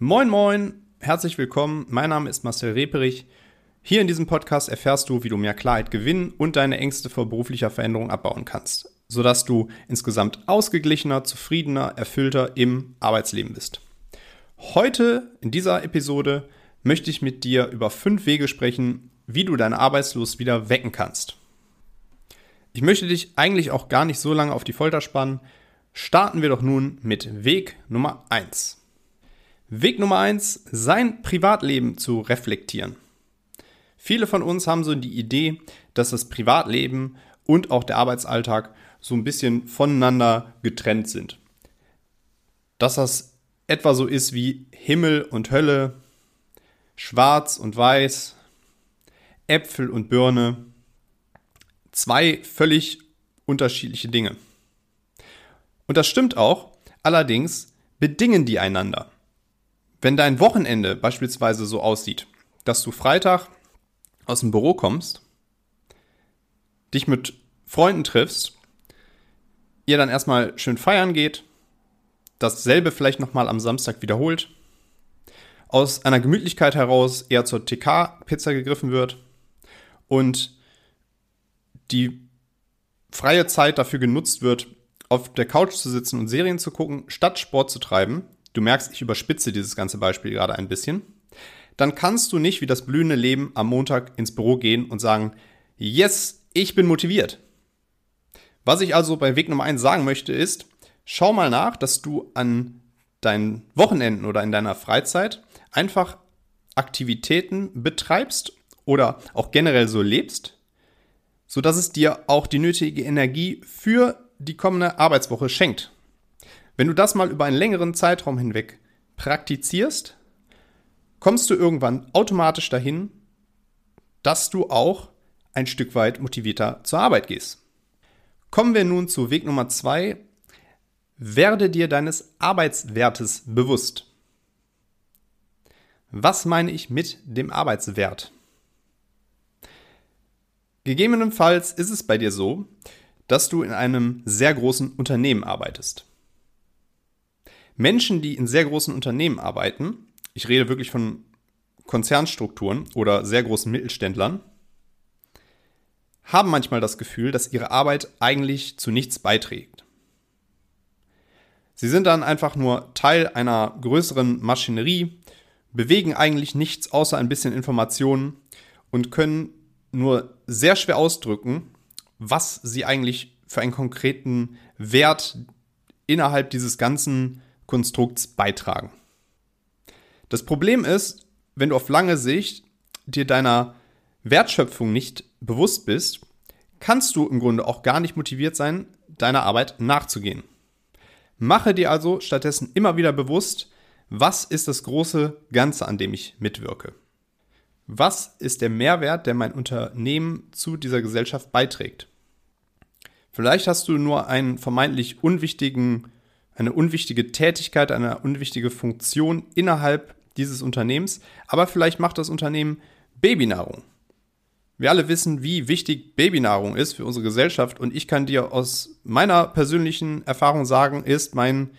[0.00, 1.86] Moin, moin, herzlich willkommen.
[1.88, 3.26] Mein Name ist Marcel Reperich.
[3.80, 7.28] Hier in diesem Podcast erfährst du, wie du mehr Klarheit gewinnen und deine Ängste vor
[7.28, 13.82] beruflicher Veränderung abbauen kannst, sodass du insgesamt ausgeglichener, zufriedener, erfüllter im Arbeitsleben bist.
[14.58, 16.48] Heute in dieser Episode
[16.82, 21.36] möchte ich mit dir über fünf Wege sprechen, wie du deine Arbeitslust wieder wecken kannst.
[22.72, 25.38] Ich möchte dich eigentlich auch gar nicht so lange auf die Folter spannen.
[25.92, 28.83] Starten wir doch nun mit Weg Nummer 1.
[29.68, 32.96] Weg Nummer 1, sein Privatleben zu reflektieren.
[33.96, 35.60] Viele von uns haben so die Idee,
[35.94, 37.16] dass das Privatleben
[37.46, 41.38] und auch der Arbeitsalltag so ein bisschen voneinander getrennt sind.
[42.78, 43.32] Dass das
[43.66, 45.94] etwa so ist wie Himmel und Hölle,
[46.96, 48.36] Schwarz und Weiß,
[49.46, 50.58] Äpfel und Birne.
[51.90, 52.98] Zwei völlig
[53.46, 54.36] unterschiedliche Dinge.
[55.86, 56.72] Und das stimmt auch,
[57.02, 59.10] allerdings bedingen die einander.
[60.04, 62.26] Wenn dein Wochenende beispielsweise so aussieht,
[62.66, 63.48] dass du Freitag
[64.26, 65.22] aus dem Büro kommst,
[66.92, 67.32] dich mit
[67.64, 68.52] Freunden triffst,
[69.86, 71.42] ihr dann erstmal schön feiern geht,
[72.38, 74.50] dasselbe vielleicht nochmal am Samstag wiederholt,
[75.68, 79.16] aus einer Gemütlichkeit heraus eher zur TK-Pizza gegriffen wird
[80.08, 80.54] und
[81.92, 82.20] die
[83.10, 84.66] freie Zeit dafür genutzt wird,
[85.08, 88.92] auf der Couch zu sitzen und Serien zu gucken, statt Sport zu treiben, du merkst,
[88.92, 91.02] ich überspitze dieses ganze Beispiel gerade ein bisschen,
[91.76, 95.32] dann kannst du nicht wie das blühende Leben am Montag ins Büro gehen und sagen,
[95.76, 97.40] yes, ich bin motiviert.
[98.64, 100.66] Was ich also bei Weg Nummer 1 sagen möchte ist,
[101.04, 102.80] schau mal nach, dass du an
[103.20, 106.18] deinen Wochenenden oder in deiner Freizeit einfach
[106.76, 108.52] Aktivitäten betreibst
[108.84, 110.58] oder auch generell so lebst,
[111.46, 115.93] sodass es dir auch die nötige Energie für die kommende Arbeitswoche schenkt.
[116.76, 118.78] Wenn du das mal über einen längeren Zeitraum hinweg
[119.16, 120.16] praktizierst,
[121.20, 123.10] kommst du irgendwann automatisch dahin,
[124.22, 125.10] dass du auch
[125.52, 127.62] ein Stück weit motivierter zur Arbeit gehst.
[128.50, 130.16] Kommen wir nun zu Weg Nummer zwei.
[131.16, 134.06] Werde dir deines Arbeitswertes bewusst.
[136.10, 138.32] Was meine ich mit dem Arbeitswert?
[140.84, 142.66] Gegebenenfalls ist es bei dir so,
[143.26, 146.04] dass du in einem sehr großen Unternehmen arbeitest.
[147.76, 151.24] Menschen, die in sehr großen Unternehmen arbeiten, ich rede wirklich von
[151.86, 154.40] Konzernstrukturen oder sehr großen Mittelständlern,
[156.24, 159.84] haben manchmal das Gefühl, dass ihre Arbeit eigentlich zu nichts beiträgt.
[161.74, 165.18] Sie sind dann einfach nur Teil einer größeren Maschinerie,
[165.72, 168.36] bewegen eigentlich nichts außer ein bisschen Informationen
[168.90, 169.50] und können
[169.90, 171.70] nur sehr schwer ausdrücken,
[172.18, 175.38] was sie eigentlich für einen konkreten Wert
[176.06, 178.90] innerhalb dieses ganzen Konstrukts beitragen.
[180.28, 182.64] Das Problem ist, wenn du auf lange Sicht
[183.06, 183.74] dir deiner
[184.22, 186.20] Wertschöpfung nicht bewusst bist,
[186.80, 190.42] kannst du im Grunde auch gar nicht motiviert sein, deiner Arbeit nachzugehen.
[191.38, 193.70] Mache dir also stattdessen immer wieder bewusst,
[194.08, 196.94] was ist das große Ganze, an dem ich mitwirke?
[197.86, 202.08] Was ist der Mehrwert, der mein Unternehmen zu dieser Gesellschaft beiträgt?
[203.30, 206.10] Vielleicht hast du nur einen vermeintlich unwichtigen
[206.54, 212.80] eine unwichtige Tätigkeit, eine unwichtige Funktion innerhalb dieses Unternehmens, aber vielleicht macht das Unternehmen
[213.20, 213.82] Babynahrung.
[214.76, 218.98] Wir alle wissen, wie wichtig Babynahrung ist für unsere Gesellschaft und ich kann dir aus
[219.04, 221.70] meiner persönlichen Erfahrung sagen, ist mein,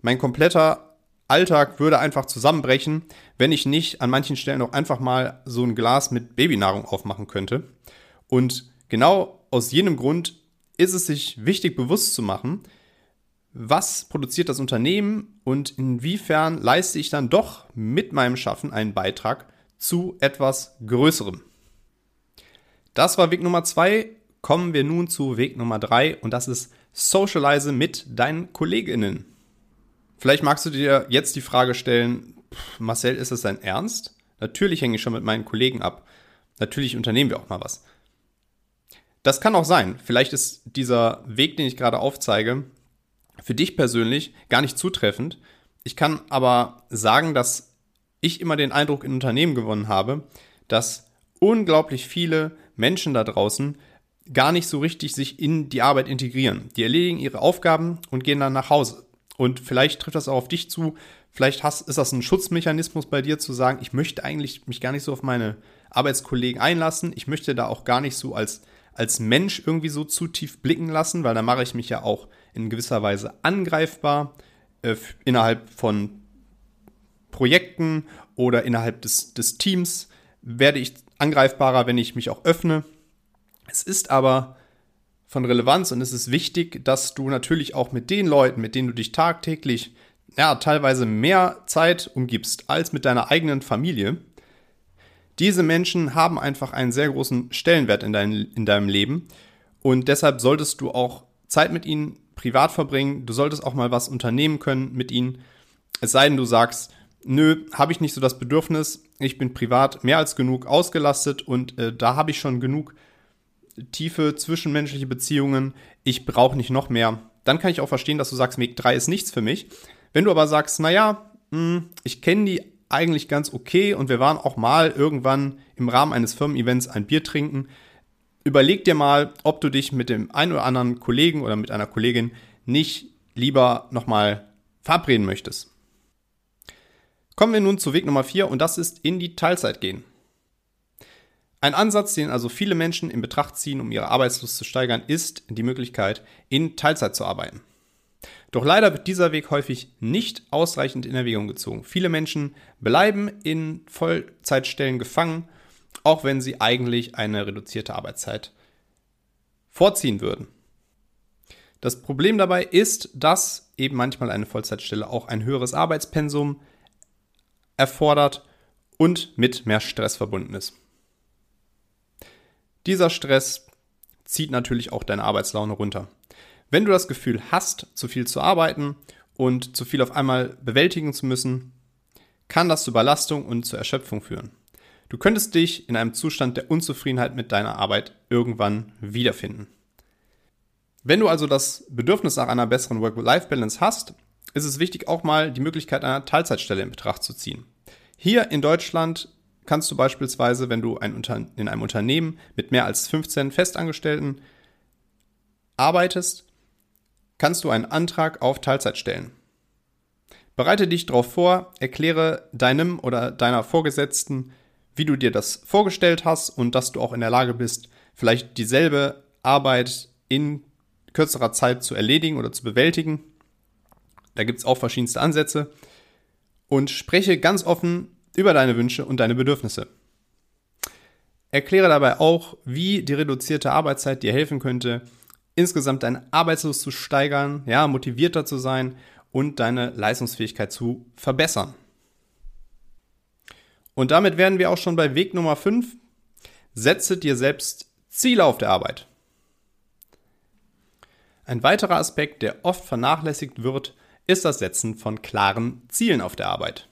[0.00, 0.96] mein kompletter
[1.28, 3.02] Alltag würde einfach zusammenbrechen,
[3.38, 7.26] wenn ich nicht an manchen Stellen auch einfach mal so ein Glas mit Babynahrung aufmachen
[7.26, 7.64] könnte.
[8.26, 10.34] Und genau aus jenem Grund
[10.76, 12.62] ist es sich wichtig bewusst zu machen,
[13.52, 19.46] was produziert das Unternehmen und inwiefern leiste ich dann doch mit meinem Schaffen einen Beitrag
[19.78, 21.42] zu etwas Größerem.
[22.94, 24.10] Das war Weg Nummer zwei.
[24.40, 29.26] Kommen wir nun zu Weg Nummer drei und das ist Socialize mit deinen KollegInnen.
[30.16, 32.34] Vielleicht magst du dir jetzt die Frage stellen,
[32.78, 34.16] Marcel, ist das dein Ernst?
[34.38, 36.06] Natürlich hänge ich schon mit meinen Kollegen ab.
[36.58, 37.84] Natürlich unternehmen wir auch mal was.
[39.22, 39.98] Das kann auch sein.
[40.02, 42.64] Vielleicht ist dieser Weg, den ich gerade aufzeige,
[43.42, 45.38] für dich persönlich gar nicht zutreffend.
[45.82, 47.74] Ich kann aber sagen, dass
[48.20, 50.24] ich immer den Eindruck in Unternehmen gewonnen habe,
[50.68, 51.06] dass
[51.38, 53.76] unglaublich viele Menschen da draußen
[54.32, 56.68] gar nicht so richtig sich in die Arbeit integrieren.
[56.76, 59.06] Die erledigen ihre Aufgaben und gehen dann nach Hause.
[59.36, 60.96] Und vielleicht trifft das auch auf dich zu.
[61.32, 64.92] Vielleicht hast, ist das ein Schutzmechanismus bei dir zu sagen, ich möchte eigentlich mich gar
[64.92, 65.56] nicht so auf meine
[65.90, 67.12] Arbeitskollegen einlassen.
[67.16, 68.62] Ich möchte da auch gar nicht so als,
[68.92, 72.28] als Mensch irgendwie so zu tief blicken lassen, weil da mache ich mich ja auch
[72.54, 74.34] in gewisser Weise angreifbar
[74.82, 76.22] äh, innerhalb von
[77.30, 78.06] Projekten
[78.36, 80.08] oder innerhalb des, des Teams
[80.42, 82.84] werde ich angreifbarer, wenn ich mich auch öffne.
[83.70, 84.56] Es ist aber
[85.26, 88.88] von Relevanz und es ist wichtig, dass du natürlich auch mit den Leuten, mit denen
[88.88, 89.94] du dich tagtäglich
[90.36, 94.16] ja, teilweise mehr Zeit umgibst als mit deiner eigenen Familie.
[95.38, 99.28] Diese Menschen haben einfach einen sehr großen Stellenwert in, dein, in deinem Leben
[99.80, 103.26] und deshalb solltest du auch Zeit mit ihnen privat verbringen.
[103.26, 105.42] Du solltest auch mal was unternehmen können mit ihnen.
[106.00, 106.90] Es sei denn, du sagst,
[107.22, 109.02] nö, habe ich nicht so das Bedürfnis.
[109.18, 112.94] Ich bin privat mehr als genug ausgelastet und äh, da habe ich schon genug
[113.92, 115.74] tiefe zwischenmenschliche Beziehungen.
[116.02, 117.20] Ich brauche nicht noch mehr.
[117.44, 119.66] Dann kann ich auch verstehen, dass du sagst, Weg 3 ist nichts für mich.
[120.14, 124.38] Wenn du aber sagst, naja, hm, ich kenne die eigentlich ganz okay und wir waren
[124.38, 127.68] auch mal irgendwann im Rahmen eines Firmen-Events ein Bier trinken,
[128.50, 131.86] überleg dir mal, ob du dich mit dem einen oder anderen Kollegen oder mit einer
[131.86, 132.32] Kollegin
[132.66, 134.48] nicht lieber nochmal
[134.82, 135.70] verabreden möchtest.
[137.36, 140.02] Kommen wir nun zu Weg Nummer 4 und das ist in die Teilzeit gehen.
[141.60, 145.44] Ein Ansatz, den also viele Menschen in Betracht ziehen, um ihre Arbeitslust zu steigern, ist
[145.48, 147.60] die Möglichkeit, in Teilzeit zu arbeiten.
[148.50, 151.84] Doch leider wird dieser Weg häufig nicht ausreichend in Erwägung gezogen.
[151.84, 155.48] Viele Menschen bleiben in Vollzeitstellen gefangen,
[156.02, 158.52] auch wenn sie eigentlich eine reduzierte Arbeitszeit
[159.68, 160.48] vorziehen würden.
[161.80, 166.60] Das Problem dabei ist, dass eben manchmal eine Vollzeitstelle auch ein höheres Arbeitspensum
[167.76, 168.44] erfordert
[168.98, 170.74] und mit mehr Stress verbunden ist.
[172.86, 173.66] Dieser Stress
[174.24, 176.08] zieht natürlich auch deine Arbeitslaune runter.
[176.70, 178.96] Wenn du das Gefühl hast, zu viel zu arbeiten
[179.36, 181.72] und zu viel auf einmal bewältigen zu müssen,
[182.48, 184.50] kann das zu Überlastung und zur Erschöpfung führen.
[185.10, 189.66] Du könntest dich in einem Zustand der Unzufriedenheit mit deiner Arbeit irgendwann wiederfinden.
[191.02, 194.14] Wenn du also das Bedürfnis nach einer besseren Work-Life-Balance hast,
[194.54, 197.64] ist es wichtig, auch mal die Möglichkeit einer Teilzeitstelle in Betracht zu ziehen.
[198.16, 199.28] Hier in Deutschland
[199.66, 201.20] kannst du beispielsweise, wenn du ein
[201.56, 204.40] in einem Unternehmen mit mehr als 15 Festangestellten
[205.76, 206.46] arbeitest,
[207.38, 209.32] kannst du einen Antrag auf Teilzeit stellen.
[210.54, 214.52] Bereite dich darauf vor, erkläre deinem oder deiner Vorgesetzten,
[215.00, 218.58] wie du dir das vorgestellt hast und dass du auch in der Lage bist, vielleicht
[218.58, 220.62] dieselbe Arbeit in
[221.14, 223.24] kürzerer Zeit zu erledigen oder zu bewältigen.
[224.34, 225.72] Da gibt es auch verschiedenste Ansätze.
[226.68, 229.88] Und spreche ganz offen über deine Wünsche und deine Bedürfnisse.
[231.50, 235.00] Erkläre dabei auch, wie die reduzierte Arbeitszeit dir helfen könnte,
[235.54, 238.96] insgesamt deine Arbeitslust zu steigern, ja, motivierter zu sein
[239.32, 241.72] und deine Leistungsfähigkeit zu verbessern.
[243.94, 245.96] Und damit wären wir auch schon bei Weg Nummer 5.
[246.74, 249.06] Setze dir selbst Ziele auf der Arbeit.
[251.44, 253.94] Ein weiterer Aspekt, der oft vernachlässigt wird,
[254.26, 256.88] ist das Setzen von klaren Zielen auf der Arbeit.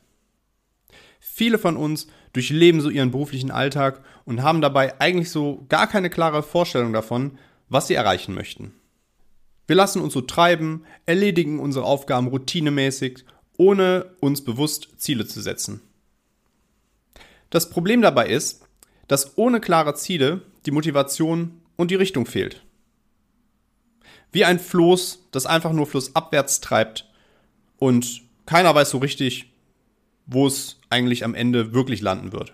[1.20, 6.10] Viele von uns durchleben so ihren beruflichen Alltag und haben dabei eigentlich so gar keine
[6.10, 8.74] klare Vorstellung davon, was sie erreichen möchten.
[9.66, 13.24] Wir lassen uns so treiben, erledigen unsere Aufgaben routinemäßig,
[13.56, 15.82] ohne uns bewusst Ziele zu setzen.
[17.50, 18.66] Das Problem dabei ist,
[19.06, 22.62] dass ohne klare Ziele die Motivation und die Richtung fehlt.
[24.32, 27.08] Wie ein Floß, das einfach nur flussabwärts treibt
[27.78, 29.52] und keiner weiß so richtig,
[30.26, 32.52] wo es eigentlich am Ende wirklich landen wird.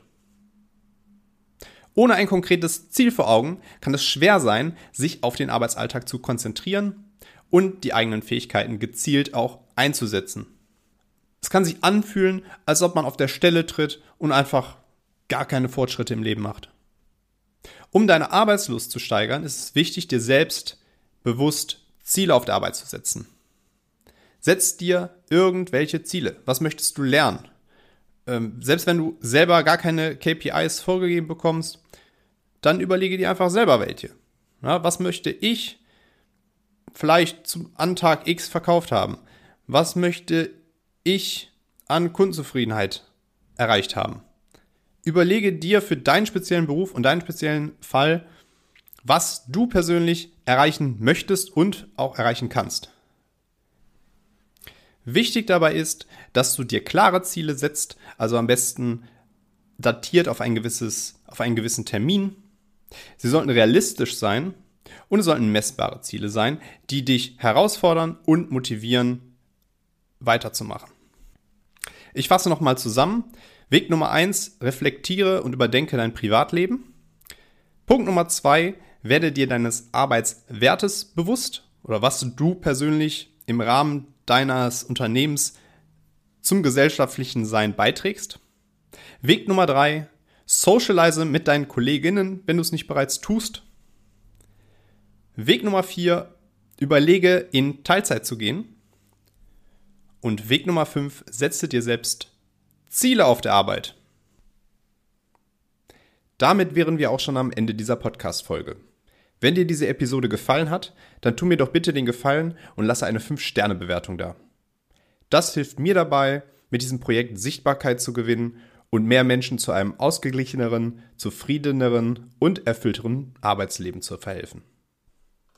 [1.95, 6.18] Ohne ein konkretes Ziel vor Augen kann es schwer sein, sich auf den Arbeitsalltag zu
[6.18, 7.04] konzentrieren
[7.50, 10.47] und die eigenen Fähigkeiten gezielt auch einzusetzen.
[11.40, 14.76] Es kann sich anfühlen, als ob man auf der Stelle tritt und einfach
[15.28, 16.71] gar keine Fortschritte im Leben macht.
[17.90, 20.78] Um deine Arbeitslust zu steigern, ist es wichtig, dir selbst
[21.23, 23.26] bewusst Ziele auf der Arbeit zu setzen.
[24.40, 26.37] Setz dir irgendwelche Ziele.
[26.45, 27.49] Was möchtest du lernen?
[28.26, 31.83] Ähm, selbst wenn du selber gar keine KPIs vorgegeben bekommst,
[32.61, 34.11] dann überlege dir einfach selber welche.
[34.62, 35.78] Ja, was möchte ich
[36.93, 39.19] vielleicht zum Antag X verkauft haben?
[39.66, 40.50] Was möchte
[41.02, 41.52] ich
[41.87, 43.04] an Kundenzufriedenheit
[43.57, 44.23] erreicht haben?
[45.04, 48.26] Überlege dir für deinen speziellen Beruf und deinen speziellen Fall,
[49.02, 52.90] was du persönlich erreichen möchtest und auch erreichen kannst.
[55.04, 59.04] Wichtig dabei ist, dass du dir klare Ziele setzt, also am besten
[59.76, 62.37] datiert auf ein gewisses, auf einen gewissen Termin.
[63.18, 64.54] Sie sollten realistisch sein
[65.08, 66.58] und es sollten messbare Ziele sein,
[66.88, 69.37] die dich herausfordern und motivieren,
[70.20, 70.90] weiterzumachen.
[72.14, 73.25] Ich fasse nochmal zusammen.
[73.71, 76.94] Weg Nummer eins: reflektiere und überdenke dein Privatleben.
[77.87, 84.83] Punkt Nummer zwei: werde dir deines Arbeitswertes bewusst oder was du persönlich im Rahmen deines
[84.83, 85.59] Unternehmens
[86.40, 88.40] zum gesellschaftlichen Sein beiträgst.
[89.21, 90.09] Weg Nummer drei,
[90.47, 93.62] socialize mit deinen Kolleginnen, wenn du es nicht bereits tust.
[95.37, 96.35] Weg Nummer vier,
[96.78, 98.76] überlege in Teilzeit zu gehen.
[100.21, 102.34] Und Weg Nummer fünf, setze dir selbst
[102.94, 103.96] Ziele auf der Arbeit.
[106.38, 108.76] Damit wären wir auch schon am Ende dieser Podcast-Folge.
[109.40, 113.04] Wenn dir diese Episode gefallen hat, dann tu mir doch bitte den Gefallen und lasse
[113.04, 114.36] eine 5-Sterne-Bewertung da.
[115.28, 118.58] Das hilft mir dabei, mit diesem Projekt Sichtbarkeit zu gewinnen
[118.90, 124.62] und mehr Menschen zu einem ausgeglicheneren, zufriedeneren und erfüllteren Arbeitsleben zu verhelfen.